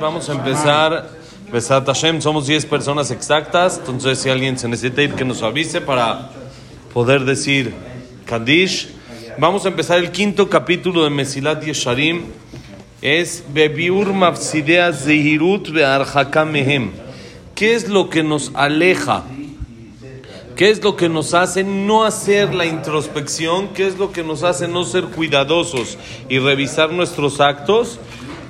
Vamos 0.00 0.28
a 0.28 0.32
empezar. 0.32 1.08
Besat 1.52 1.86
Hashem, 1.86 2.20
somos 2.20 2.48
10 2.48 2.66
personas 2.66 3.12
exactas. 3.12 3.78
Entonces, 3.78 4.18
si 4.18 4.28
alguien 4.28 4.58
se 4.58 4.66
necesita 4.66 5.00
ir, 5.00 5.14
que 5.14 5.24
nos 5.24 5.44
avise 5.44 5.80
para 5.80 6.30
poder 6.92 7.24
decir 7.24 7.72
Kaddish. 8.26 8.88
Vamos 9.38 9.64
a 9.64 9.68
empezar 9.68 10.00
el 10.00 10.10
quinto 10.10 10.50
capítulo 10.50 11.04
de 11.04 11.10
Mesilat 11.10 11.62
Yesharim. 11.62 12.22
Es 13.00 13.44
Bebiur 13.52 14.12
Mafsidea 14.12 14.92
Zehirut 14.92 15.68
Mehem. 15.68 16.90
¿Qué 17.54 17.76
es 17.76 17.88
lo 17.88 18.10
que 18.10 18.24
nos 18.24 18.50
aleja? 18.54 19.22
¿Qué 20.56 20.70
es 20.70 20.82
lo 20.82 20.96
que 20.96 21.08
nos 21.08 21.32
hace 21.34 21.62
no 21.62 22.04
hacer 22.04 22.52
la 22.52 22.66
introspección? 22.66 23.68
¿Qué 23.68 23.86
es 23.86 23.98
lo 23.98 24.10
que 24.10 24.24
nos 24.24 24.42
hace 24.42 24.66
no 24.66 24.84
ser 24.84 25.04
cuidadosos 25.04 25.96
y 26.28 26.40
revisar 26.40 26.92
nuestros 26.92 27.40
actos? 27.40 28.00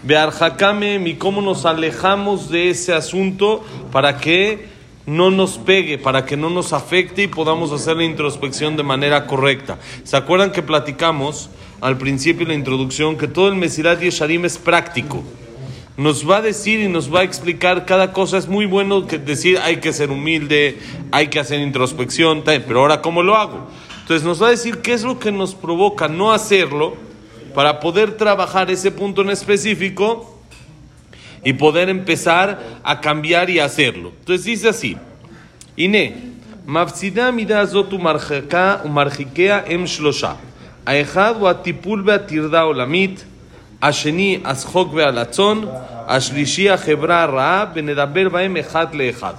Bearjacame 0.04 0.96
y 1.06 1.14
cómo 1.14 1.40
nos 1.40 1.64
alejamos 1.64 2.50
de 2.50 2.68
ese 2.68 2.92
asunto 2.92 3.64
para 3.90 4.18
que 4.18 4.68
no 5.06 5.30
nos 5.30 5.58
pegue, 5.58 5.98
para 5.98 6.24
que 6.24 6.36
no 6.36 6.50
nos 6.50 6.72
afecte 6.72 7.22
y 7.22 7.28
podamos 7.28 7.72
hacer 7.72 7.96
la 7.96 8.04
introspección 8.04 8.76
de 8.76 8.82
manera 8.82 9.26
correcta. 9.26 9.78
¿Se 10.04 10.16
acuerdan 10.16 10.52
que 10.52 10.62
platicamos 10.62 11.50
al 11.80 11.98
principio 11.98 12.46
de 12.46 12.52
la 12.52 12.58
introducción 12.58 13.16
que 13.16 13.28
todo 13.28 13.48
el 13.48 13.54
Mesirat 13.54 14.00
Yesharim 14.00 14.44
es 14.44 14.58
práctico? 14.58 15.22
Nos 15.96 16.28
va 16.28 16.38
a 16.38 16.42
decir 16.42 16.80
y 16.80 16.88
nos 16.88 17.12
va 17.12 17.20
a 17.20 17.24
explicar 17.24 17.86
cada 17.86 18.12
cosa. 18.12 18.36
Es 18.36 18.48
muy 18.48 18.66
bueno 18.66 19.06
que 19.06 19.18
decir 19.18 19.58
hay 19.58 19.76
que 19.76 19.92
ser 19.92 20.10
humilde, 20.10 20.78
hay 21.12 21.28
que 21.28 21.38
hacer 21.38 21.60
introspección, 21.60 22.42
pero 22.44 22.80
ahora 22.80 23.00
¿cómo 23.00 23.22
lo 23.22 23.36
hago? 23.36 23.68
Entonces 24.02 24.26
nos 24.26 24.42
va 24.42 24.48
a 24.48 24.50
decir 24.50 24.78
qué 24.78 24.92
es 24.92 25.02
lo 25.02 25.18
que 25.18 25.32
nos 25.32 25.54
provoca 25.54 26.08
no 26.08 26.32
hacerlo 26.32 26.96
para 27.53 27.79
poder 27.79 28.17
trabajar 28.17 28.69
ese 28.69 28.91
punto 28.91 29.21
en 29.21 29.29
específico 29.29 30.39
y 31.43 31.53
poder 31.53 31.89
empezar 31.89 32.59
a 32.83 33.01
cambiar 33.01 33.49
y 33.49 33.59
hacerlo. 33.59 34.11
Entonces 34.19 34.45
dice 34.45 34.69
así, 34.69 34.97
Ine, 35.75 36.15
mafsida 36.65 37.31
midazot 37.31 37.93
umarjikea 37.93 39.63
em 39.67 39.85
shlosha, 39.87 40.35
האחד 40.85 41.33
הוא 41.39 41.49
הטיפול 41.49 42.01
בהטרדה 42.01 42.59
העולמית, 42.59 43.23
השני 43.81 44.39
הצחוק 44.43 44.93
והלצון, 44.93 45.65
השלישי 46.07 46.69
החברה 46.69 47.23
הרעה, 47.23 47.65
ונדבר 47.73 48.29
בהם 48.29 48.57
אחד 48.57 48.95
לאחד. 48.95 49.33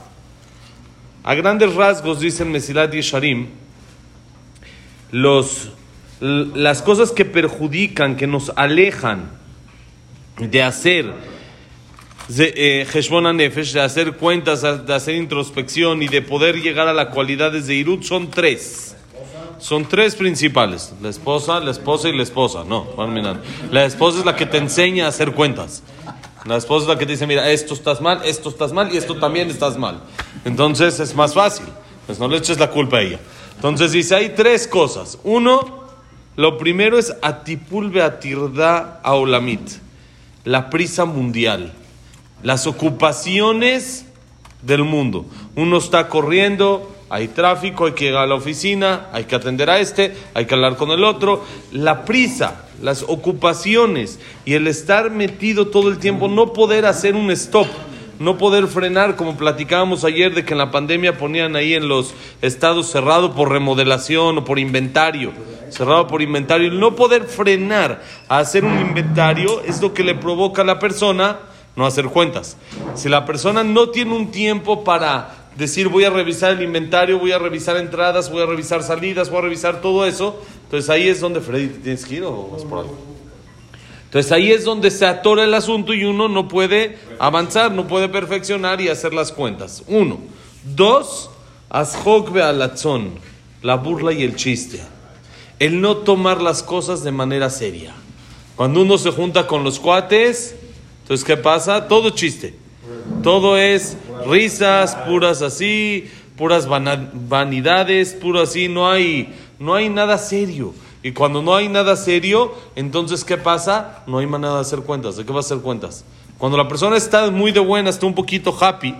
A 1.24 1.34
grandes 1.34 1.74
rasgos, 1.74 2.20
dicen 2.20 2.50
Mesilat 2.50 2.94
Yesharim, 2.94 3.48
los 5.12 5.68
las 6.19 6.81
cosas 6.81 7.11
que 7.11 7.25
perjudican, 7.25 8.15
que 8.15 8.27
nos 8.27 8.51
alejan 8.55 9.29
de 10.37 10.63
hacer 10.63 11.13
de 12.27 13.81
hacer 13.81 14.13
cuentas, 14.13 14.61
de 14.61 14.93
hacer 14.93 15.15
introspección 15.15 16.01
y 16.01 16.07
de 16.07 16.21
poder 16.21 16.61
llegar 16.61 16.87
a 16.87 16.93
la 16.93 17.11
cualidad 17.11 17.51
de 17.51 17.73
Irut 17.73 18.03
son 18.03 18.29
tres. 18.29 18.95
Son 19.59 19.87
tres 19.87 20.15
principales. 20.15 20.93
La 21.01 21.09
esposa, 21.09 21.59
la 21.59 21.71
esposa 21.71 22.09
y 22.09 22.17
la 22.17 22.23
esposa. 22.23 22.63
No, 22.65 22.87
La 23.71 23.85
esposa 23.85 24.19
es 24.19 24.25
la 24.25 24.35
que 24.35 24.45
te 24.45 24.57
enseña 24.57 25.05
a 25.05 25.09
hacer 25.09 25.31
cuentas. 25.31 25.83
La 26.45 26.57
esposa 26.57 26.83
es 26.83 26.89
la 26.89 26.99
que 26.99 27.05
te 27.05 27.13
dice, 27.13 27.25
mira, 27.25 27.49
esto 27.49 27.73
estás 27.73 28.01
mal, 28.01 28.21
esto 28.25 28.49
estás 28.49 28.71
mal 28.71 28.93
y 28.93 28.97
esto 28.97 29.15
también 29.15 29.49
estás 29.49 29.77
mal. 29.77 30.01
Entonces 30.43 30.99
es 30.99 31.15
más 31.15 31.33
fácil. 31.33 31.65
Pues 32.05 32.19
no 32.19 32.27
le 32.27 32.37
eches 32.37 32.59
la 32.59 32.69
culpa 32.69 32.97
a 32.97 33.01
ella. 33.01 33.19
Entonces 33.55 33.91
dice, 33.91 34.15
hay 34.15 34.29
tres 34.29 34.67
cosas. 34.67 35.17
Uno, 35.23 35.84
lo 36.35 36.57
primero 36.57 36.97
es 36.97 37.15
Atipul 37.21 37.89
Beatirda 37.91 38.99
Aolamit, 39.03 39.61
la 40.43 40.69
prisa 40.69 41.05
mundial, 41.05 41.73
las 42.43 42.67
ocupaciones 42.67 44.05
del 44.61 44.83
mundo. 44.83 45.25
Uno 45.55 45.77
está 45.77 46.09
corriendo, 46.09 46.93
hay 47.09 47.29
tráfico, 47.29 47.85
hay 47.85 47.93
que 47.93 48.05
llegar 48.05 48.23
a 48.23 48.27
la 48.27 48.35
oficina, 48.35 49.07
hay 49.13 49.25
que 49.25 49.35
atender 49.35 49.69
a 49.69 49.79
este, 49.79 50.13
hay 50.33 50.45
que 50.45 50.55
hablar 50.55 50.75
con 50.75 50.91
el 50.91 51.03
otro. 51.03 51.45
La 51.71 52.03
prisa, 52.03 52.65
las 52.81 53.03
ocupaciones 53.03 54.19
y 54.43 54.53
el 54.53 54.67
estar 54.67 55.11
metido 55.11 55.67
todo 55.67 55.89
el 55.89 55.99
tiempo, 55.99 56.27
no 56.27 56.51
poder 56.51 56.85
hacer 56.85 57.15
un 57.15 57.31
stop 57.31 57.67
no 58.19 58.37
poder 58.37 58.67
frenar, 58.67 59.15
como 59.15 59.37
platicábamos 59.37 60.03
ayer 60.03 60.33
de 60.33 60.45
que 60.45 60.53
en 60.53 60.59
la 60.59 60.71
pandemia 60.71 61.17
ponían 61.17 61.55
ahí 61.55 61.73
en 61.73 61.87
los 61.87 62.13
estados 62.41 62.89
cerrado 62.89 63.33
por 63.33 63.51
remodelación 63.51 64.37
o 64.37 64.45
por 64.45 64.59
inventario 64.59 65.33
cerrado 65.69 66.07
por 66.07 66.21
inventario, 66.21 66.71
no 66.71 66.95
poder 66.95 67.25
frenar 67.25 68.01
a 68.27 68.39
hacer 68.39 68.63
un 68.63 68.79
inventario 68.79 69.61
es 69.61 69.81
lo 69.81 69.93
que 69.93 70.03
le 70.03 70.15
provoca 70.15 70.61
a 70.61 70.65
la 70.65 70.79
persona 70.79 71.39
no 71.75 71.85
hacer 71.85 72.05
cuentas. 72.05 72.57
Si 72.95 73.09
la 73.09 73.25
persona 73.25 73.63
no 73.63 73.89
tiene 73.89 74.15
un 74.15 74.31
tiempo 74.31 74.83
para 74.83 75.49
decir 75.57 75.89
voy 75.89 76.05
a 76.05 76.09
revisar 76.09 76.53
el 76.53 76.61
inventario, 76.61 77.19
voy 77.19 77.33
a 77.33 77.39
revisar 77.39 77.77
entradas, 77.77 78.31
voy 78.31 78.43
a 78.43 78.45
revisar 78.45 78.83
salidas, 78.83 79.29
voy 79.29 79.39
a 79.39 79.41
revisar 79.41 79.81
todo 79.81 80.05
eso, 80.05 80.41
entonces 80.63 80.89
ahí 80.89 81.07
es 81.07 81.19
donde 81.19 81.41
Freddy 81.41 81.67
tienes 81.67 82.05
que 82.05 82.15
ir 82.15 82.23
o 82.23 82.49
vas 82.51 82.63
por 82.63 82.79
algo. 82.79 83.14
Entonces 84.15 84.31
ahí 84.31 84.51
es 84.51 84.63
donde 84.63 84.91
se 84.91 85.05
atora 85.05 85.43
el 85.43 85.53
asunto 85.53 85.93
y 85.93 86.05
uno 86.05 86.29
no 86.29 86.47
puede 86.47 86.97
avanzar, 87.19 87.73
no 87.73 87.85
puede 87.85 88.07
perfeccionar 88.07 88.79
y 88.79 88.87
hacer 88.87 89.13
las 89.13 89.33
cuentas. 89.33 89.83
Uno. 89.87 90.19
Dos, 90.63 91.29
ashok 91.69 92.35
alazón, 92.37 93.19
la 93.61 93.75
burla 93.75 94.13
y 94.13 94.23
el 94.23 94.37
chiste 94.37 94.81
el 95.59 95.81
no 95.81 95.97
tomar 95.97 96.41
las 96.41 96.63
cosas 96.63 97.03
de 97.03 97.11
manera 97.11 97.49
seria. 97.49 97.93
Cuando 98.55 98.81
uno 98.81 98.97
se 98.97 99.11
junta 99.11 99.47
con 99.47 99.63
los 99.63 99.79
cuates, 99.79 100.55
entonces 101.01 101.25
¿qué 101.25 101.37
pasa? 101.37 101.87
Todo 101.87 102.09
chiste. 102.09 102.55
Todo 103.23 103.57
es 103.57 103.97
risas, 104.25 104.95
puras 105.07 105.41
así, 105.41 106.09
puras 106.37 106.67
vanidades, 106.67 108.13
puro 108.13 108.41
así, 108.41 108.67
no 108.67 108.89
hay, 108.89 109.33
no 109.59 109.75
hay 109.75 109.89
nada 109.89 110.17
serio. 110.17 110.73
Y 111.05 111.11
cuando 111.11 111.43
no 111.43 111.55
hay 111.55 111.69
nada 111.69 111.95
serio, 111.97 112.51
entonces 112.75 113.23
¿qué 113.23 113.37
pasa? 113.37 114.01
No 114.07 114.17
hay 114.17 114.25
manera 114.25 114.55
de 114.55 114.61
hacer 114.61 114.79
cuentas. 114.79 115.15
¿De 115.15 115.23
qué 115.23 115.31
va 115.31 115.37
a 115.37 115.41
hacer 115.41 115.59
cuentas? 115.59 116.03
Cuando 116.39 116.57
la 116.57 116.67
persona 116.67 116.97
está 116.97 117.29
muy 117.29 117.51
de 117.51 117.59
buena, 117.59 117.91
está 117.91 118.07
un 118.07 118.15
poquito 118.15 118.57
happy 118.59 118.95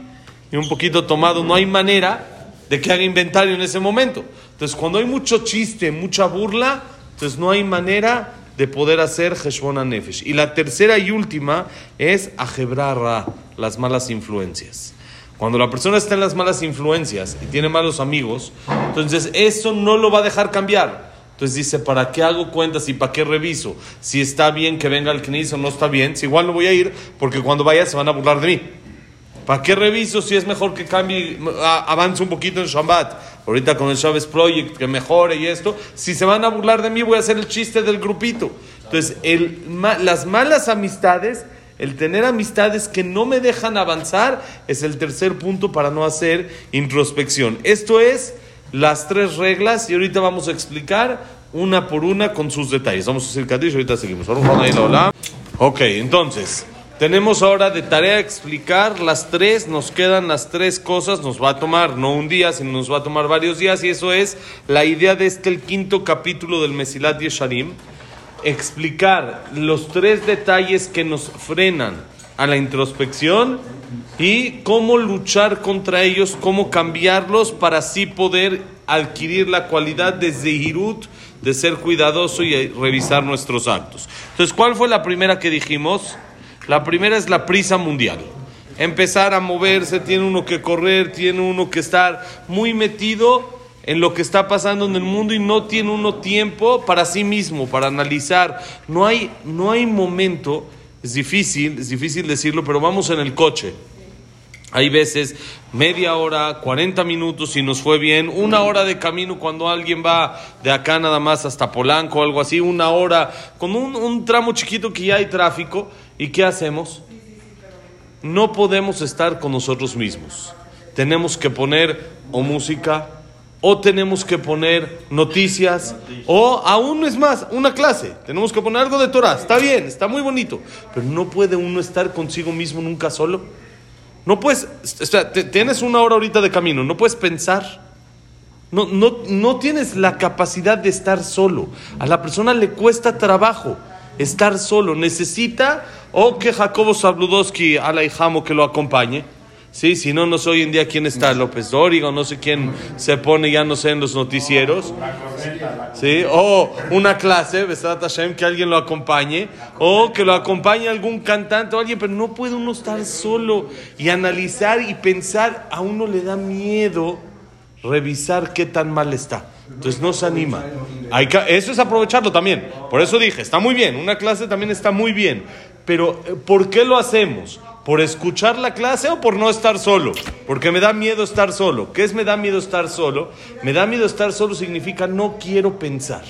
y 0.52 0.56
un 0.56 0.70
poquito 0.70 1.06
tomado, 1.06 1.44
no 1.44 1.56
hay 1.56 1.66
manera 1.66 2.52
de 2.70 2.80
que 2.80 2.94
haga 2.94 3.02
inventario 3.02 3.56
en 3.56 3.62
ese 3.64 3.80
momento. 3.80 4.24
Entonces, 4.52 4.78
cuando 4.78 5.00
hay 5.00 5.06
mucho 5.06 5.40
chiste, 5.40 5.92
mucha 5.92 6.28
burla, 6.28 6.84
entonces 7.14 7.40
no 7.40 7.50
hay 7.50 7.64
manera 7.64 8.36
de 8.56 8.68
poder 8.68 9.00
hacer 9.00 9.34
Heshbon 9.34 9.90
Nefesh. 9.90 10.28
Y 10.28 10.34
la 10.34 10.54
tercera 10.54 11.00
y 11.00 11.10
última 11.10 11.66
es 11.98 12.30
Ajebrarra, 12.38 13.26
las 13.58 13.80
malas 13.80 14.12
influencias. 14.12 14.94
Cuando 15.40 15.58
la 15.58 15.72
persona 15.72 15.98
está 15.98 16.14
en 16.14 16.20
las 16.20 16.36
malas 16.36 16.62
influencias 16.62 17.36
y 17.42 17.48
tiene 17.48 17.68
malos 17.68 18.00
amigos, 18.00 18.54
entonces 18.90 19.32
eso 19.34 19.74
no 19.74 19.98
lo 19.98 20.12
va 20.12 20.20
a 20.20 20.22
dejar 20.22 20.52
cambiar. 20.52 21.15
Entonces 21.36 21.56
dice, 21.56 21.80
¿para 21.80 22.14
qué 22.14 22.24
hago 22.24 22.50
cuentas 22.50 22.88
y 22.88 22.94
para 22.94 23.12
qué 23.12 23.26
reviso? 23.26 23.76
Si 24.00 24.22
está 24.22 24.52
bien 24.52 24.80
que 24.80 24.88
venga 24.88 25.12
el 25.12 25.22
Knis 25.22 25.52
o 25.52 25.58
no 25.58 25.68
está 25.68 25.90
bien, 25.90 26.16
si 26.16 26.28
igual 26.28 26.48
no 26.48 26.54
voy 26.54 26.68
a 26.68 26.72
ir 26.72 26.94
porque 27.20 27.42
cuando 27.42 27.66
vaya 27.66 27.86
se 27.86 27.98
van 27.98 28.08
a 28.08 28.12
burlar 28.12 28.40
de 28.40 28.48
mí. 28.48 28.62
¿Para 29.46 29.62
qué 29.62 29.76
reviso 29.76 30.22
si 30.22 30.38
es 30.38 30.48
mejor 30.48 30.74
que 30.74 30.86
cambie, 30.86 31.38
avance 31.62 32.24
un 32.24 32.30
poquito 32.30 32.62
en 32.62 32.68
Shabbat? 32.68 33.14
Ahorita 33.46 33.76
con 33.76 33.90
el 33.90 33.98
Shabbos 33.98 34.26
Project, 34.26 34.78
que 34.78 34.88
mejore 34.88 35.36
y 35.36 35.46
esto. 35.46 35.78
Si 35.94 36.16
se 36.16 36.24
van 36.24 36.46
a 36.46 36.48
burlar 36.48 36.82
de 36.82 36.90
mí, 36.90 37.02
voy 37.02 37.18
a 37.18 37.20
hacer 37.20 37.38
el 37.38 37.50
chiste 37.50 37.82
del 37.82 38.00
grupito. 38.00 38.50
Entonces, 38.86 39.18
las 40.02 40.26
malas 40.26 40.70
amistades, 40.70 41.46
el 41.78 41.98
tener 41.98 42.24
amistades 42.24 42.88
que 42.88 43.04
no 43.04 43.26
me 43.26 43.42
dejan 43.42 43.78
avanzar, 43.78 44.42
es 44.70 44.84
el 44.84 44.98
tercer 44.98 45.38
punto 45.38 45.74
para 45.74 45.92
no 45.92 46.06
hacer 46.06 46.50
introspección. 46.72 47.60
Esto 47.64 48.00
es 48.00 48.36
las 48.72 49.08
tres 49.08 49.38
reglas 49.38 49.90
y 49.90 49.94
ahorita 49.94 50.20
vamos 50.20 50.48
a 50.48 50.52
explicar 50.52 51.24
una 51.54 51.88
por 51.88 52.04
una 52.04 52.34
con 52.34 52.52
sus 52.52 52.70
detalles. 52.70 53.06
Vamos 53.06 53.26
a 53.26 53.30
hacer 53.30 53.48
Kadish, 53.48 53.74
ahorita 53.74 53.98
seguimos. 53.98 54.28
Ok, 55.58 55.82
entonces. 55.82 56.66
Tenemos 57.00 57.42
ahora 57.42 57.72
de 57.72 57.82
tarea 57.82 58.20
explicar 58.20 59.02
las 59.02 59.30
tres, 59.30 59.68
nos 59.68 59.92
quedan 59.92 60.30
las 60.30 60.50
tres 60.50 60.80
cosas, 60.80 61.20
nos 61.20 61.44
va 61.44 61.50
a 61.50 61.60
tomar 61.60 61.98
no 61.98 62.14
un 62.14 62.30
día, 62.30 62.54
sino 62.54 62.72
nos 62.72 62.90
va 62.90 63.00
a 63.00 63.04
tomar 63.04 63.28
varios 63.28 63.60
días, 63.60 63.84
y 63.84 63.90
eso 63.90 64.14
es 64.14 64.38
la 64.70 64.86
idea 64.86 65.16
de 65.16 65.26
este, 65.26 65.50
el 65.50 65.60
quinto 65.60 66.06
capítulo 66.06 66.62
del 66.62 66.72
Mesilat 66.72 67.20
Yesharim, 67.20 67.74
explicar 68.46 69.44
los 69.54 69.90
tres 69.90 70.26
detalles 70.26 70.88
que 70.88 71.04
nos 71.04 71.30
frenan 71.30 71.96
a 72.38 72.48
la 72.48 72.56
introspección 72.56 73.60
y 74.18 74.62
cómo 74.64 74.98
luchar 74.98 75.62
contra 75.62 76.04
ellos, 76.04 76.38
cómo 76.40 76.70
cambiarlos 76.70 77.52
para 77.52 77.80
así 77.80 78.06
poder 78.06 78.64
adquirir 78.88 79.50
la 79.50 79.68
cualidad 79.68 80.14
de 80.14 80.32
Zehirut, 80.32 81.06
de 81.42 81.54
ser 81.54 81.76
cuidadoso 81.76 82.44
y 82.44 82.68
revisar 82.70 83.24
nuestros 83.24 83.68
actos. 83.68 84.08
Entonces, 84.32 84.54
¿cuál 84.54 84.76
fue 84.76 84.88
la 84.88 85.04
primera 85.04 85.40
que 85.40 85.50
dijimos? 85.50 86.16
La 86.68 86.84
primera 86.84 87.18
es 87.18 87.30
la 87.30 87.46
prisa 87.46 87.78
mundial. 87.78 88.20
Empezar 88.78 89.34
a 89.34 89.40
moverse, 89.40 90.00
tiene 90.00 90.26
uno 90.26 90.46
que 90.46 90.62
correr, 90.62 91.12
tiene 91.12 91.42
uno 91.42 91.70
que 91.70 91.80
estar 91.80 92.26
muy 92.48 92.74
metido 92.74 93.56
en 93.84 94.00
lo 94.00 94.14
que 94.14 94.22
está 94.22 94.48
pasando 94.48 94.86
en 94.86 94.96
el 94.96 95.04
mundo 95.04 95.34
y 95.34 95.40
no 95.40 95.66
tiene 95.66 95.92
uno 95.92 96.16
tiempo 96.16 96.84
para 96.86 97.06
sí 97.06 97.24
mismo, 97.24 97.68
para 97.68 97.88
analizar. 97.88 98.60
No 98.88 99.06
hay, 99.06 99.30
no 99.44 99.72
hay 99.72 99.86
momento, 99.86 100.66
es 101.04 101.14
difícil, 101.14 101.78
es 101.80 101.90
difícil 101.90 102.28
decirlo, 102.28 102.64
pero 102.64 102.80
vamos 102.80 103.10
en 103.12 103.20
el 103.20 103.36
coche. 103.36 103.74
Hay 104.76 104.90
veces 104.90 105.38
media 105.72 106.18
hora, 106.18 106.60
40 106.60 107.06
minutos 107.06 107.56
y 107.56 107.64
nos 107.64 107.82
fue 107.82 107.98
bien, 107.98 108.28
una 108.28 108.62
hora 108.62 108.84
de 108.84 109.00
camino 109.00 109.40
cuando 109.40 109.70
alguien 109.70 110.04
va 110.06 110.38
de 110.64 110.70
acá 110.70 111.00
nada 111.00 111.18
más 111.22 111.46
hasta 111.46 111.72
Polanco 111.72 112.20
o 112.20 112.24
algo 112.24 112.42
así, 112.42 112.60
una 112.60 112.90
hora, 112.90 113.32
con 113.58 113.74
un, 113.74 113.96
un 113.96 114.26
tramo 114.26 114.52
chiquito 114.52 114.92
que 114.92 115.06
ya 115.06 115.16
hay 115.16 115.28
tráfico. 115.28 115.90
¿Y 116.18 116.28
qué 116.28 116.44
hacemos? 116.44 117.04
No 118.22 118.52
podemos 118.52 119.02
estar 119.02 119.40
con 119.40 119.54
nosotros 119.54 119.96
mismos. 119.96 120.54
Tenemos 120.94 121.38
que 121.38 121.50
poner 121.50 122.10
o 122.34 122.42
música, 122.42 123.08
o 123.62 123.80
tenemos 123.80 124.26
que 124.26 124.38
poner 124.38 125.06
noticias, 125.10 125.96
o 126.26 126.62
aún 126.66 127.06
es 127.06 127.16
más, 127.16 127.48
una 127.52 127.74
clase. 127.74 128.12
Tenemos 128.26 128.52
que 128.52 128.62
poner 128.62 128.82
algo 128.82 129.00
de 129.00 129.08
Torah. 129.08 129.38
Está 129.40 129.58
bien, 129.58 129.86
está 129.86 130.10
muy 130.10 130.22
bonito, 130.22 130.60
pero 130.94 131.06
no 131.06 131.30
puede 131.30 131.56
uno 131.56 131.80
estar 131.80 132.12
consigo 132.12 132.52
mismo 132.52 132.82
nunca 132.82 133.10
solo. 133.10 133.65
No 134.26 134.40
puedes, 134.40 134.68
o 135.02 135.06
sea, 135.06 135.32
te- 135.32 135.44
tienes 135.44 135.82
una 135.82 136.02
hora 136.02 136.16
ahorita 136.16 136.42
de 136.42 136.50
camino, 136.52 136.84
no 136.84 136.98
puedes 136.98 137.16
pensar. 137.16 137.82
No, 138.72 138.86
no, 138.86 139.18
no 139.30 139.58
tienes 139.58 139.96
la 139.96 140.18
capacidad 140.18 140.78
de 140.78 140.90
estar 140.90 141.24
solo. 141.24 141.68
A 142.00 142.08
la 142.08 142.22
persona 142.22 142.54
le 142.54 142.70
cuesta 142.72 143.18
trabajo 143.18 143.78
estar 144.18 144.58
solo. 144.58 144.96
Necesita 144.96 145.86
o 146.12 146.40
que 146.40 146.52
Jacobo 146.52 146.94
Sabludowski, 146.94 147.78
a 147.78 147.94
la 147.94 148.04
hijamo 148.04 148.44
que 148.44 148.54
lo 148.54 148.64
acompañe. 148.64 149.24
Sí, 149.76 149.98
si 149.98 150.14
no, 150.14 150.26
no 150.26 150.38
sé 150.38 150.52
hoy 150.52 150.62
en 150.62 150.72
día 150.72 150.88
quién 150.88 151.06
está, 151.06 151.34
López 151.34 151.70
Dóriga, 151.70 152.10
no 152.10 152.24
sé 152.24 152.40
quién 152.40 152.72
se 152.96 153.18
pone, 153.18 153.52
ya 153.52 153.66
no 153.66 153.76
sé, 153.76 153.90
en 153.90 154.00
los 154.00 154.16
noticieros. 154.16 154.94
¿sí? 155.94 156.24
O 156.32 156.74
una 156.92 157.18
clase, 157.18 157.68
que 158.38 158.46
alguien 158.46 158.70
lo 158.70 158.78
acompañe, 158.78 159.50
o 159.78 160.14
que 160.14 160.24
lo 160.24 160.34
acompañe 160.34 160.88
algún 160.88 161.20
cantante 161.20 161.76
o 161.76 161.80
alguien, 161.80 162.00
pero 162.00 162.14
no 162.14 162.34
puede 162.34 162.56
uno 162.56 162.72
estar 162.72 163.04
solo 163.04 163.68
y 163.98 164.08
analizar 164.08 164.82
y 164.82 164.94
pensar, 164.94 165.68
a 165.70 165.82
uno 165.82 166.08
le 166.08 166.22
da 166.22 166.38
miedo 166.38 167.20
revisar 167.84 168.54
qué 168.54 168.66
tan 168.66 168.90
mal 168.90 169.12
está. 169.12 169.50
Entonces 169.68 170.00
no 170.00 170.14
se 170.14 170.26
anima. 170.26 170.64
Eso 171.50 171.74
es 171.74 171.80
aprovecharlo 171.80 172.32
también. 172.32 172.70
Por 172.90 173.02
eso 173.02 173.20
dije, 173.20 173.42
está 173.42 173.60
muy 173.60 173.76
bien, 173.76 173.98
una 173.98 174.18
clase 174.18 174.48
también 174.48 174.72
está 174.72 174.92
muy 174.92 175.12
bien, 175.12 175.44
pero 175.84 176.24
eh, 176.26 176.36
¿por 176.46 176.70
qué 176.70 176.86
lo 176.86 176.98
hacemos? 176.98 177.60
¿Por 177.86 178.02
escuchar 178.02 178.58
la 178.58 178.74
clase 178.74 179.10
o 179.10 179.22
por 179.22 179.38
no 179.38 179.48
estar 179.48 179.78
solo? 179.78 180.14
Porque 180.48 180.72
me 180.72 180.80
da 180.80 180.92
miedo 180.92 181.24
estar 181.24 181.54
solo. 181.54 181.94
¿Qué 181.94 182.04
es 182.04 182.16
me 182.16 182.24
da 182.24 182.36
miedo 182.36 182.58
estar 182.58 182.90
solo? 182.90 183.30
Me 183.62 183.74
da 183.74 183.86
miedo 183.86 184.08
estar 184.08 184.34
solo 184.34 184.56
significa 184.56 185.06
no 185.06 185.38
quiero 185.40 185.78
pensar. 185.78 186.24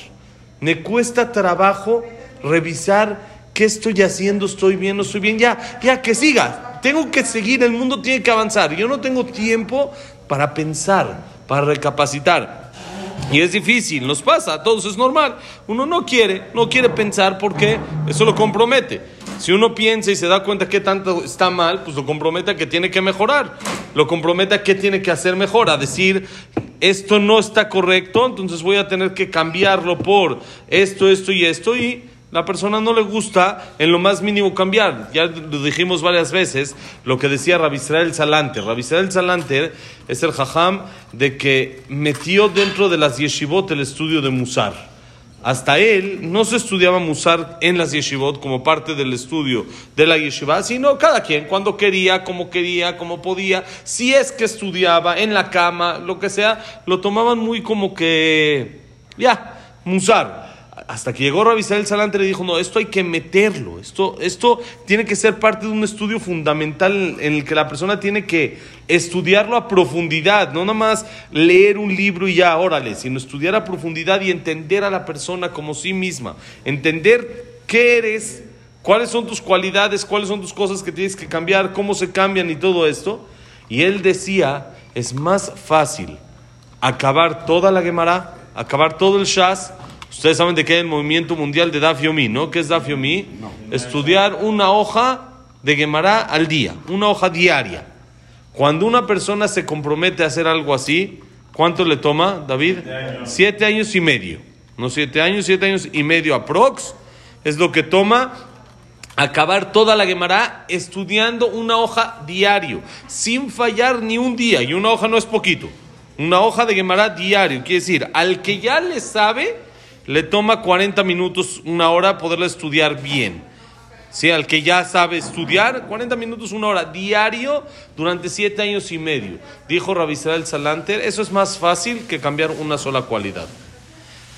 Me 0.59 0.83
cuesta 0.83 1.31
trabajo 1.31 2.03
revisar 2.43 3.21
qué 3.53 3.63
estoy 3.63 4.01
haciendo, 4.01 4.45
estoy 4.45 4.75
bien, 4.75 4.97
no 4.97 5.03
estoy 5.03 5.21
bien. 5.21 5.39
Ya, 5.39 5.79
ya, 5.81 6.01
que 6.01 6.13
siga. 6.13 6.81
Tengo 6.81 7.09
que 7.09 7.23
seguir, 7.23 7.63
el 7.63 7.71
mundo 7.71 8.01
tiene 8.01 8.21
que 8.21 8.31
avanzar. 8.31 8.75
Yo 8.75 8.89
no 8.89 8.99
tengo 8.99 9.25
tiempo 9.25 9.93
para 10.27 10.53
pensar, 10.53 11.23
para 11.47 11.65
recapacitar. 11.65 12.65
Y 13.31 13.39
es 13.39 13.53
difícil, 13.53 14.05
nos 14.05 14.21
pasa, 14.21 14.55
a 14.55 14.61
todos 14.61 14.83
es 14.83 14.97
normal. 14.97 15.37
Uno 15.67 15.85
no 15.85 16.05
quiere, 16.05 16.49
no 16.53 16.67
quiere 16.67 16.89
pensar 16.89 17.37
porque 17.37 17.79
eso 18.07 18.25
lo 18.25 18.35
compromete. 18.35 19.14
Si 19.37 19.51
uno 19.51 19.75
piensa 19.75 20.11
y 20.11 20.15
se 20.15 20.27
da 20.27 20.43
cuenta 20.43 20.69
que 20.69 20.79
tanto 20.79 21.23
está 21.23 21.49
mal, 21.49 21.83
pues 21.83 21.95
lo 21.95 22.05
compromete 22.05 22.51
a 22.51 22.55
que 22.55 22.65
tiene 22.65 22.89
que 22.89 23.01
mejorar. 23.01 23.57
Lo 23.93 24.07
compromete 24.07 24.55
a 24.55 24.63
que 24.63 24.75
tiene 24.75 25.01
que 25.01 25.11
hacer 25.11 25.35
mejor, 25.35 25.69
a 25.69 25.77
decir, 25.77 26.27
esto 26.79 27.19
no 27.19 27.39
está 27.39 27.69
correcto, 27.69 28.25
entonces 28.25 28.61
voy 28.61 28.77
a 28.77 28.87
tener 28.87 29.13
que 29.13 29.29
cambiarlo 29.29 29.97
por 29.97 30.39
esto, 30.67 31.09
esto 31.09 31.31
y 31.31 31.45
esto. 31.45 31.75
Y 31.75 32.03
la 32.31 32.43
persona 32.43 32.81
no 32.81 32.93
le 32.93 33.01
gusta 33.01 33.75
en 33.79 33.91
lo 33.91 33.99
más 33.99 34.21
mínimo 34.21 34.53
cambiar. 34.53 35.09
Ya 35.13 35.25
lo 35.25 35.63
dijimos 35.63 36.01
varias 36.01 36.31
veces, 36.31 36.75
lo 37.05 37.17
que 37.17 37.29
decía 37.29 37.57
Rabbi 37.57 37.77
Israel 37.77 38.13
Salanter. 38.13 38.63
Rabbi 38.63 38.81
Israel 38.81 39.11
Salanter 39.11 39.73
es 40.07 40.23
el 40.23 40.31
jajam 40.31 40.81
de 41.13 41.38
que 41.38 41.83
metió 41.88 42.49
dentro 42.49 42.89
de 42.89 42.97
las 42.97 43.17
yeshivot 43.17 43.71
el 43.71 43.81
estudio 43.81 44.21
de 44.21 44.31
Musar. 44.31 44.94
Hasta 45.45 45.77
él 45.77 46.31
no 46.31 46.44
se 46.44 46.56
estudiaba 46.56 46.97
Musar 46.97 47.59
en 47.62 47.77
las 47.77 47.92
yeshivot 47.92 48.39
como 48.39 48.63
parte 48.63 48.95
del 48.95 49.13
estudio 49.13 49.68
de 49.95 50.07
la 50.07 50.18
yeshiva, 50.18 50.63
sino 50.63 50.97
cada 50.97 51.21
quien 51.21 51.45
cuando 51.45 51.77
quería, 51.77 52.24
como 52.24 52.50
quería, 52.50 52.97
como 52.97 53.21
podía. 53.21 53.63
Si 53.83 54.12
es 54.12 54.31
que 54.31 54.44
estudiaba 54.44 55.19
en 55.19 55.36
la 55.36 55.51
cama, 55.51 56.00
lo 56.00 56.18
que 56.18 56.31
sea, 56.31 56.81
lo 56.88 57.00
tomaban 57.00 57.38
muy 57.38 57.62
como 57.62 57.94
que, 57.94 58.81
ya, 59.19 59.59
Musar. 59.83 60.44
Hasta 60.87 61.13
que 61.13 61.23
llegó 61.23 61.43
Rabbi 61.43 61.61
Israel 61.61 61.87
Salante 61.87 62.19
y 62.19 62.27
dijo, 62.27 62.43
no, 62.43 62.59
esto 62.59 62.77
hay 62.77 62.85
que 62.85 63.03
meterlo, 63.03 63.79
esto, 63.79 64.17
esto 64.19 64.61
tiene 64.85 65.03
que 65.03 65.15
ser 65.15 65.39
parte 65.39 65.65
de 65.65 65.71
un 65.71 65.83
estudio 65.83 66.19
fundamental 66.19 67.17
en 67.19 67.33
el 67.33 67.43
que 67.43 67.55
la 67.55 67.67
persona 67.67 67.99
tiene 67.99 68.27
que 68.27 68.59
estudiarlo 68.87 69.55
a 69.55 69.67
profundidad, 69.67 70.53
no 70.53 70.61
nada 70.61 70.77
más 70.77 71.07
leer 71.31 71.79
un 71.79 71.95
libro 71.95 72.27
y 72.27 72.35
ya, 72.35 72.55
órale, 72.57 72.93
sino 72.93 73.17
estudiar 73.17 73.55
a 73.55 73.65
profundidad 73.65 74.21
y 74.21 74.29
entender 74.29 74.83
a 74.83 74.91
la 74.91 75.05
persona 75.05 75.51
como 75.51 75.73
sí 75.73 75.91
misma, 75.91 76.35
entender 76.65 77.61
qué 77.65 77.97
eres, 77.97 78.43
cuáles 78.83 79.09
son 79.09 79.25
tus 79.25 79.41
cualidades, 79.41 80.05
cuáles 80.05 80.27
son 80.27 80.39
tus 80.39 80.53
cosas 80.53 80.83
que 80.83 80.91
tienes 80.91 81.15
que 81.15 81.25
cambiar, 81.25 81.73
cómo 81.73 81.95
se 81.95 82.11
cambian 82.11 82.51
y 82.51 82.55
todo 82.55 82.85
esto. 82.85 83.27
Y 83.67 83.81
él 83.81 84.03
decía, 84.03 84.75
es 84.93 85.15
más 85.15 85.51
fácil 85.55 86.19
acabar 86.79 87.47
toda 87.47 87.71
la 87.71 87.81
Gemara, 87.81 88.35
acabar 88.53 88.97
todo 88.97 89.19
el 89.19 89.25
Shas. 89.25 89.73
Ustedes 90.15 90.38
saben 90.38 90.56
de 90.56 90.63
qué 90.63 90.75
es 90.75 90.81
el 90.81 90.88
movimiento 90.88 91.35
mundial 91.35 91.71
de 91.71 91.81
Daf 91.81 92.01
Yomi, 92.01 92.29
¿no? 92.29 92.50
¿Qué 92.50 92.59
es 92.59 92.69
Daf 92.69 92.88
Yomi? 92.88 93.25
Estudiar 93.69 94.39
una 94.41 94.71
hoja 94.71 95.33
de 95.62 95.75
Gemara 95.75 96.21
al 96.21 96.47
día, 96.47 96.73
una 96.88 97.09
hoja 97.09 97.29
diaria. 97.29 97.85
Cuando 98.53 98.85
una 98.85 99.06
persona 99.06 99.50
se 99.50 99.65
compromete 99.65 100.23
a 100.23 100.27
hacer 100.27 100.47
algo 100.47 100.73
así, 100.73 101.19
¿cuánto 101.53 101.83
le 101.83 101.97
toma, 101.97 102.44
David? 102.47 102.77
Siete 103.25 103.65
años 103.65 103.94
y 103.94 104.00
medio. 104.00 104.39
No 104.77 104.89
siete 104.89 105.21
años, 105.21 105.45
siete 105.45 105.65
años 105.65 105.89
y 105.91 106.01
medio 106.03 106.33
aprox. 106.33 106.95
Es 107.44 107.57
lo 107.57 107.73
que 107.73 107.83
toma 107.83 108.33
acabar 109.17 109.73
toda 109.73 109.97
la 109.97 110.06
Gemara 110.06 110.65
estudiando 110.69 111.47
una 111.47 111.77
hoja 111.77 112.21
diario, 112.25 112.81
sin 113.07 113.50
fallar 113.51 114.01
ni 114.01 114.17
un 114.17 114.38
día. 114.38 114.62
Y 114.62 114.73
una 114.73 114.91
hoja 114.91 115.09
no 115.09 115.17
es 115.17 115.25
poquito. 115.25 115.69
Una 116.17 116.39
hoja 116.39 116.65
de 116.65 116.73
Gemara 116.73 117.09
diario. 117.09 117.63
Quiere 117.63 117.81
decir, 117.81 118.07
al 118.13 118.41
que 118.41 118.59
ya 118.59 118.79
le 118.79 119.01
sabe, 119.01 119.65
le 120.07 120.23
toma 120.23 120.61
40 120.61 121.03
minutos, 121.03 121.61
una 121.65 121.89
hora 121.89 122.17
poderla 122.17 122.45
estudiar 122.45 123.01
bien. 123.01 123.43
Sí, 124.11 124.31
al 124.31 124.47
que 124.47 124.61
ya 124.61 124.85
sabe 124.85 125.17
estudiar, 125.17 125.87
40 125.87 126.15
minutos, 126.15 126.53
una 126.53 126.67
hora 126.67 126.85
diario 126.85 127.63
durante 127.97 128.29
siete 128.29 128.62
años 128.62 128.91
y 128.93 128.97
medio. 128.97 129.39
Dijo 129.67 129.93
Rabbi 129.93 130.13
Israel 130.13 130.45
Salanter, 130.45 131.01
eso 131.01 131.21
es 131.21 131.31
más 131.33 131.57
fácil 131.57 132.05
que 132.07 132.19
cambiar 132.19 132.51
una 132.51 132.77
sola 132.77 133.01
cualidad. 133.01 133.47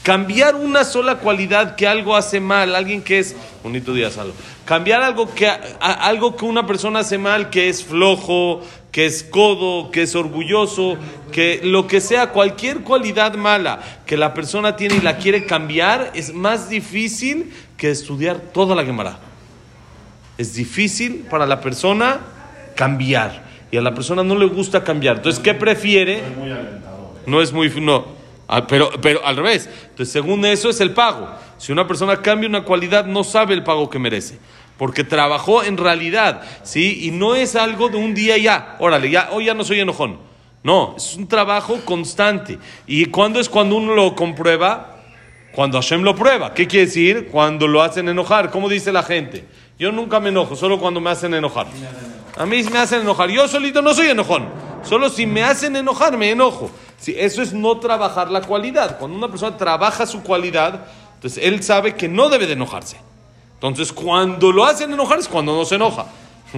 Cambiar 0.08 0.56
una 0.56 0.86
sola 0.86 1.16
cualidad 1.16 1.76
que 1.76 1.86
algo 1.86 2.16
hace 2.16 2.40
mal, 2.40 2.76
alguien 2.78 3.02
que 3.02 3.20
es, 3.20 3.36
bonito 3.62 3.94
día, 3.94 4.10
Salo. 4.10 4.32
Cambiar 4.64 5.02
algo 5.02 5.36
que, 5.36 5.48
a- 5.50 5.58
algo 5.82 6.38
que 6.38 6.46
una 6.46 6.66
persona 6.66 7.00
hace 7.00 7.18
mal, 7.18 7.50
que 7.50 7.68
es 7.68 7.84
flojo, 7.84 8.62
que 8.94 9.06
es 9.06 9.22
codo, 9.22 9.92
que 9.92 10.04
es 10.04 10.16
orgulloso, 10.16 10.96
que 11.34 11.60
lo 11.62 11.88
que 11.88 12.00
sea, 12.00 12.30
cualquier 12.30 12.84
cualidad 12.84 13.34
mala 13.36 13.82
que 14.06 14.16
la 14.16 14.34
persona 14.34 14.78
tiene 14.78 14.96
y 14.96 15.02
la 15.02 15.18
quiere 15.18 15.46
cambiar, 15.46 16.12
es 16.16 16.34
más 16.34 16.70
difícil 16.70 17.52
que 17.76 17.92
estudiar 17.92 18.38
toda 18.54 18.76
la 18.76 18.86
Gemara. 18.86 19.20
Es 20.38 20.54
difícil 20.54 21.26
para 21.30 21.46
la 21.46 21.60
persona 21.60 22.22
cambiar. 22.78 23.44
Y 23.72 23.76
a 23.76 23.82
la 23.82 23.94
persona 23.94 24.24
no 24.24 24.36
le 24.38 24.46
gusta 24.46 24.86
cambiar. 24.86 25.18
Entonces, 25.18 25.44
¿qué 25.44 25.54
prefiere? 25.54 26.22
No 27.26 27.42
es 27.42 27.52
muy... 27.52 27.70
No. 27.82 28.16
Ah, 28.48 28.66
pero, 28.66 28.90
pero 29.02 29.26
al 29.26 29.36
revés. 29.36 29.70
Entonces, 29.90 30.12
según 30.12 30.46
eso 30.46 30.70
es 30.70 30.80
el 30.80 30.92
pago. 30.92 31.30
Si 31.58 31.72
una 31.72 31.88
persona 31.88 32.22
cambia 32.22 32.48
una 32.48 32.64
cualidad, 32.64 33.06
no 33.06 33.24
sabe 33.24 33.54
el 33.54 33.64
pago 33.64 33.90
que 33.90 34.00
merece. 34.00 34.40
Porque 34.78 35.04
trabajó 35.04 35.64
en 35.64 35.78
realidad, 35.78 36.44
¿sí? 36.64 37.08
Y 37.08 37.12
no 37.12 37.36
es 37.36 37.56
algo 37.56 37.90
de 37.90 37.98
un 37.98 38.14
día 38.14 38.38
ya. 38.38 38.76
Órale, 38.80 39.10
ya, 39.10 39.30
hoy 39.32 39.46
ya 39.46 39.54
no 39.54 39.64
soy 39.64 39.80
enojón. 39.80 40.20
No, 40.64 40.96
es 40.98 41.16
un 41.16 41.28
trabajo 41.28 41.80
constante. 41.84 42.60
¿Y 42.86 43.06
cuándo 43.08 43.40
es 43.40 43.50
cuando 43.50 43.76
uno 43.76 43.96
lo 43.96 44.16
comprueba? 44.16 44.98
Cuando 45.54 45.80
Hashem 45.80 46.04
lo 46.04 46.16
prueba. 46.16 46.54
¿Qué 46.54 46.68
quiere 46.68 46.86
decir? 46.86 47.30
Cuando 47.32 47.68
lo 47.68 47.82
hacen 47.82 48.08
enojar. 48.08 48.52
¿Cómo 48.52 48.70
dice 48.70 48.92
la 48.92 49.02
gente? 49.02 49.46
Yo 49.80 49.92
nunca 49.92 50.20
me 50.20 50.30
enojo, 50.30 50.56
solo 50.56 50.80
cuando 50.80 51.00
me 51.00 51.10
hacen 51.10 51.34
enojar. 51.34 51.68
A 52.36 52.46
mí 52.46 52.64
me 52.64 52.78
hacen 52.78 53.02
enojar. 53.02 53.30
Yo 53.30 53.48
solito 53.48 53.82
no 53.82 53.94
soy 53.94 54.08
enojón. 54.08 54.50
Solo 54.84 55.10
si 55.10 55.26
me 55.26 55.44
hacen 55.44 55.76
enojar, 55.76 56.18
me 56.18 56.30
enojo. 56.30 56.72
Si 56.98 57.18
eso 57.18 57.42
es 57.42 57.54
no 57.54 57.80
trabajar 57.80 58.32
la 58.32 58.42
cualidad. 58.42 58.98
Cuando 58.98 59.18
una 59.18 59.28
persona 59.28 59.56
trabaja 59.56 60.06
su 60.06 60.24
cualidad, 60.24 60.86
entonces 61.16 61.44
él 61.44 61.64
sabe 61.64 61.96
que 61.96 62.08
no 62.08 62.30
debe 62.30 62.48
de 62.48 62.54
enojarse. 62.54 62.98
Entonces, 63.54 63.92
cuando 63.92 64.52
lo 64.52 64.66
hacen 64.66 64.92
enojar 64.94 65.20
es 65.20 65.28
cuando 65.28 65.56
no 65.56 65.66
se 65.66 65.76
enoja. 65.76 66.06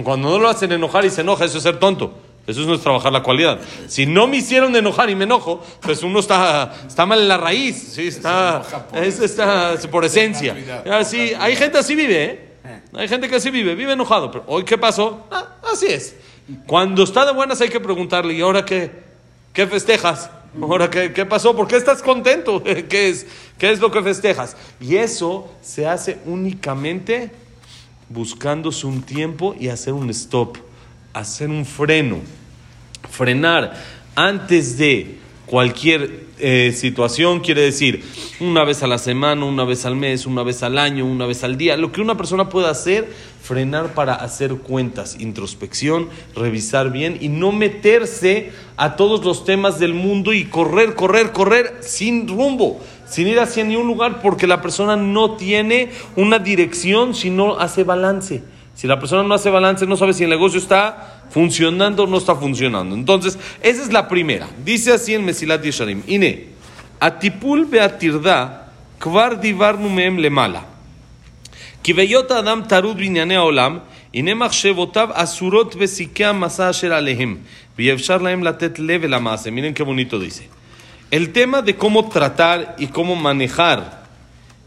Cuando 0.02 0.30
no 0.30 0.38
lo 0.38 0.48
hacen 0.48 0.70
enojar 0.72 1.04
y 1.04 1.10
se 1.10 1.22
enoja, 1.22 1.44
eso 1.44 1.58
es 1.58 1.62
ser 1.62 1.78
tonto. 1.78 2.12
Eso 2.46 2.60
no 2.62 2.74
es 2.74 2.80
trabajar 2.80 3.12
la 3.12 3.22
cualidad. 3.22 3.58
Si 3.86 4.06
no 4.06 4.26
me 4.26 4.38
hicieron 4.38 4.74
enojar 4.74 5.08
y 5.10 5.14
me 5.14 5.24
enojo, 5.24 5.62
pues 5.80 6.02
uno 6.02 6.20
está, 6.20 6.72
está 6.86 7.06
mal 7.06 7.20
en 7.20 7.28
la 7.28 7.36
raíz, 7.36 7.92
¿sí? 7.94 8.08
está, 8.08 8.62
es, 8.94 9.20
está 9.20 9.76
por 9.90 10.04
esencia. 10.04 10.56
Así, 10.90 11.32
hay 11.38 11.54
gente 11.56 11.78
así 11.78 11.94
vive, 11.94 12.24
¿eh? 12.24 12.50
Hay 12.94 13.08
gente 13.08 13.28
que 13.28 13.36
así 13.36 13.50
vive, 13.50 13.74
vive 13.74 13.92
enojado. 13.92 14.30
Pero 14.30 14.44
hoy, 14.46 14.64
¿qué 14.64 14.78
pasó? 14.78 15.26
Ah, 15.30 15.56
así 15.72 15.86
es. 15.86 16.16
Cuando 16.66 17.04
está 17.04 17.24
de 17.24 17.32
buenas 17.32 17.60
hay 17.60 17.68
que 17.68 17.80
preguntarle, 17.80 18.34
¿y 18.34 18.40
ahora 18.40 18.64
qué? 18.64 19.09
¿Qué 19.52 19.66
festejas? 19.66 20.30
Ahora, 20.60 20.90
¿qué, 20.90 21.12
¿qué, 21.12 21.26
pasó? 21.26 21.54
¿Por 21.54 21.68
qué 21.68 21.76
estás 21.76 22.02
contento? 22.02 22.62
¿Qué 22.88 23.08
es, 23.08 23.26
¿Qué 23.58 23.70
es 23.70 23.80
lo 23.80 23.90
que 23.90 24.02
festejas? 24.02 24.56
Y 24.80 24.96
eso 24.96 25.50
se 25.62 25.86
hace 25.86 26.18
únicamente 26.26 27.30
buscándose 28.08 28.86
un 28.86 29.02
tiempo 29.02 29.54
y 29.58 29.68
hacer 29.68 29.92
un 29.92 30.10
stop, 30.10 30.58
hacer 31.12 31.48
un 31.48 31.64
freno, 31.64 32.18
frenar 33.08 33.74
antes 34.16 34.76
de 34.76 35.18
cualquier 35.46 36.29
eh, 36.40 36.72
situación, 36.72 37.40
quiere 37.40 37.62
decir 37.62 38.04
una 38.40 38.64
vez 38.64 38.82
a 38.82 38.86
la 38.86 38.98
semana, 38.98 39.44
una 39.44 39.64
vez 39.64 39.86
al 39.86 39.96
mes, 39.96 40.26
una 40.26 40.42
vez 40.42 40.62
al 40.62 40.78
año, 40.78 41.04
una 41.04 41.26
vez 41.26 41.44
al 41.44 41.56
día. 41.56 41.76
Lo 41.76 41.92
que 41.92 42.00
una 42.00 42.16
persona 42.16 42.48
puede 42.48 42.68
hacer, 42.68 43.12
frenar 43.42 43.94
para 43.94 44.14
hacer 44.14 44.54
cuentas, 44.56 45.20
introspección, 45.20 46.08
revisar 46.34 46.90
bien 46.90 47.18
y 47.20 47.28
no 47.28 47.52
meterse 47.52 48.52
a 48.76 48.96
todos 48.96 49.24
los 49.24 49.44
temas 49.44 49.78
del 49.78 49.94
mundo 49.94 50.32
y 50.32 50.44
correr, 50.44 50.94
correr, 50.94 51.32
correr 51.32 51.78
sin 51.80 52.28
rumbo, 52.28 52.80
sin 53.06 53.26
ir 53.26 53.40
hacia 53.40 53.64
ningún 53.64 53.86
lugar, 53.86 54.20
porque 54.22 54.46
la 54.46 54.62
persona 54.62 54.96
no 54.96 55.36
tiene 55.36 55.90
una 56.16 56.38
dirección 56.38 57.14
si 57.14 57.30
no 57.30 57.58
hace 57.58 57.84
balance. 57.84 58.42
Si 58.74 58.86
la 58.86 58.98
persona 58.98 59.22
no 59.22 59.34
hace 59.34 59.50
balance, 59.50 59.86
no 59.86 59.96
sabe 59.98 60.14
si 60.14 60.24
el 60.24 60.30
negocio 60.30 60.58
está 60.58 61.19
funcionando 61.29 62.03
o 62.03 62.07
no 62.07 62.17
está 62.17 62.35
funcionando. 62.35 62.95
Entonces, 62.95 63.37
esa 63.61 63.81
es 63.83 63.91
la 63.91 64.07
primera. 64.07 64.47
Dice 64.63 64.93
así 64.93 65.13
en 65.13 65.25
Mesilat 65.25 65.63
Yesharim. 65.63 66.03
Ine, 66.07 66.47
atipul 66.99 67.65
beatirda, 67.65 68.71
kvar 68.99 69.39
divarnu 69.39 69.89
meem 69.89 70.17
lemala. 70.17 70.75
כי 71.85 71.93
בהיות 71.93 72.31
האדם 72.31 72.61
טרוד 72.67 72.97
בענייני 72.97 73.35
העולם, 73.35 73.77
הנה 74.13 74.33
מחשבותיו 74.33 75.09
אסורות 75.13 75.75
בסיקי 75.75 76.25
המסע 76.25 76.69
אשר 76.69 76.93
עליהם, 76.93 77.37
ואי 77.77 77.93
אפשר 77.93 78.17
להם 78.17 78.43
לתת 78.43 78.79
לב 78.79 79.03
אל 79.03 79.13
המעשה. 79.13 79.49
Miren 79.49 79.73
qué 79.75 79.83
bonito 79.83 80.19
dice. 80.19 80.49
El 81.11 81.31
tema 81.31 81.61
de 81.61 81.75
cómo 81.75 82.09
tratar 82.09 82.75
y 82.79 82.87
cómo 82.87 83.15
manejar 83.15 84.05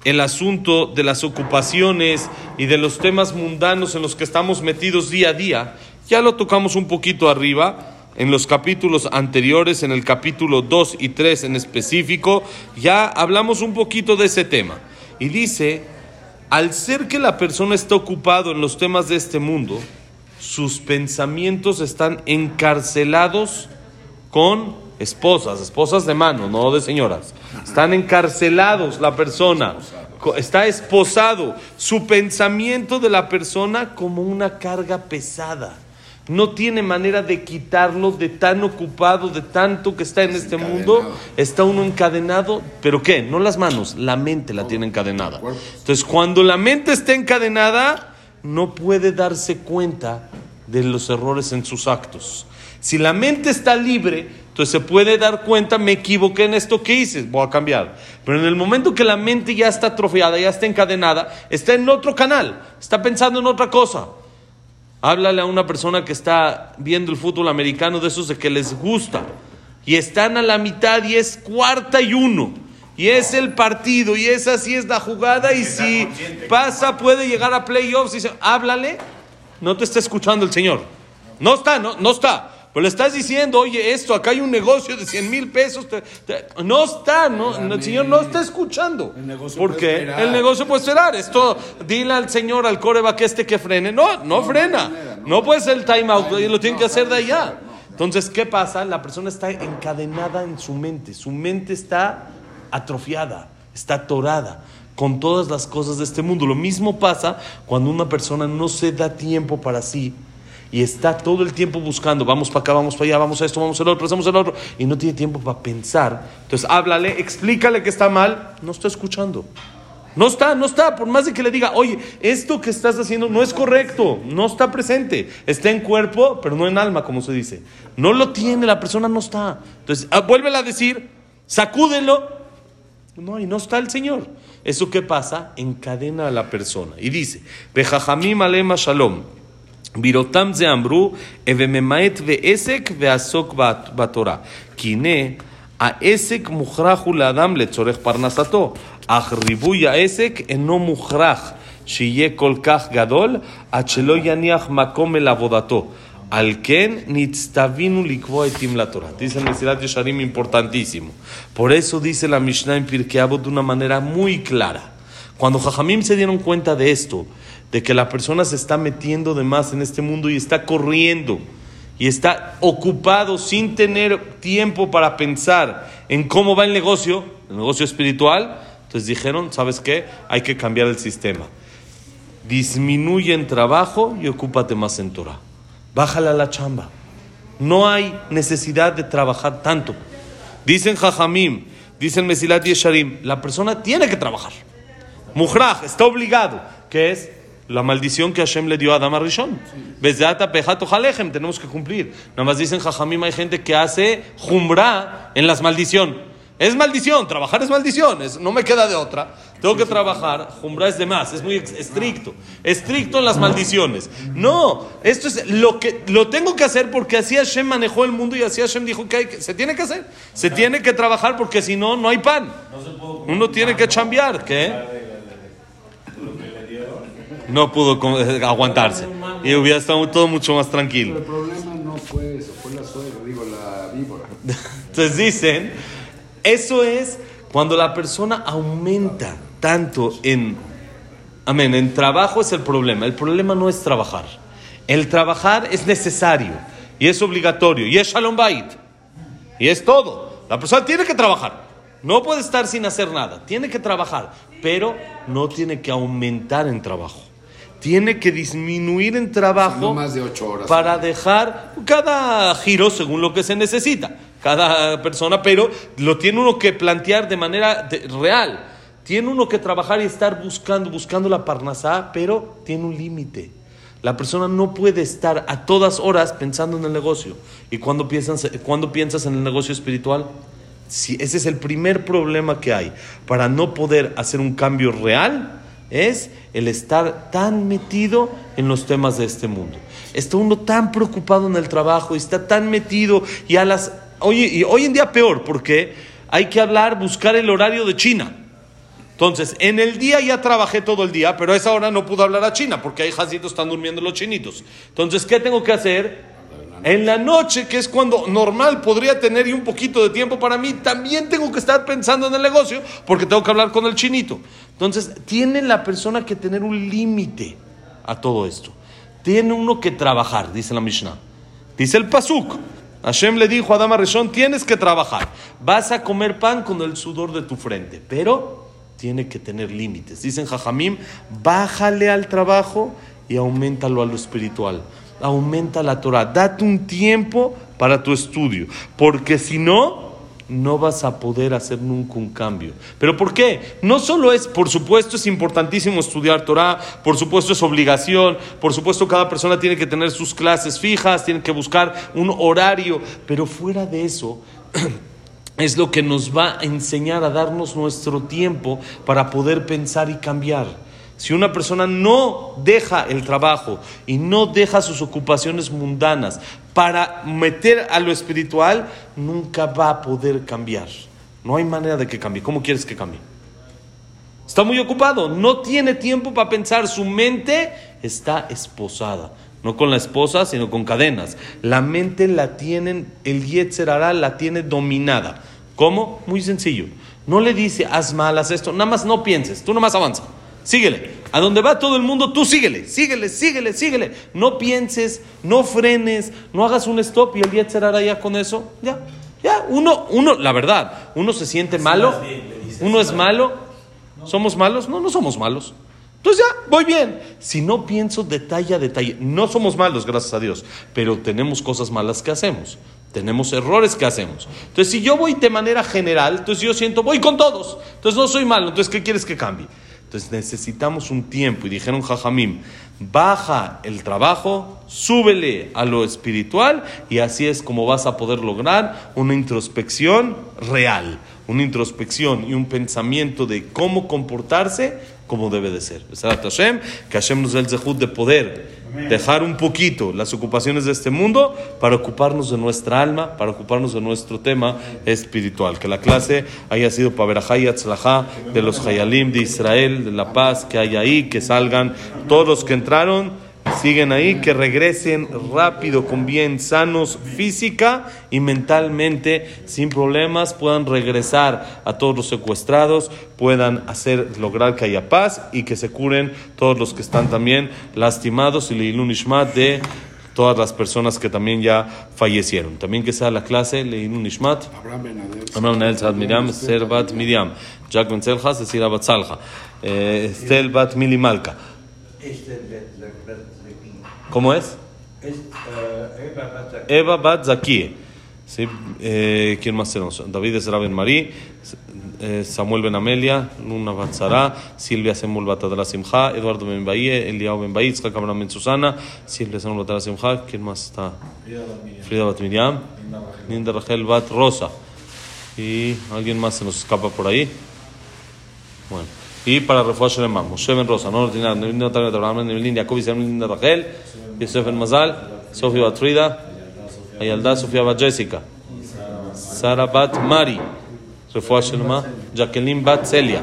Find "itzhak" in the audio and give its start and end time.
497.90-498.16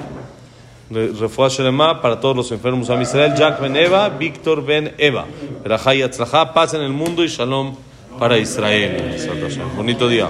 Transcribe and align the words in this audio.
Re- 0.91 1.13
Refuah 1.13 1.49
Shelema 1.49 2.01
para 2.01 2.21
todos 2.21 2.37
los 2.37 2.53
enfermos 2.53 2.91
a 2.91 3.01
Israel. 3.01 3.35
Jack 3.37 3.61
Ben 3.61 3.77
Eva, 3.77 4.09
Víctor 4.09 4.65
Ben 4.65 4.95
Eva. 4.99 5.25
Berajá 5.63 5.95
y 5.95 6.03
Atzlajá, 6.03 6.53
paz 6.53 6.75
en 6.75 6.83
el 6.83 6.91
mundo 6.93 7.25
y 7.25 7.29
Shalom 7.29 7.75
para 8.19 8.39
Israel. 8.39 9.17
Bonito 9.77 10.09
día. 10.09 10.29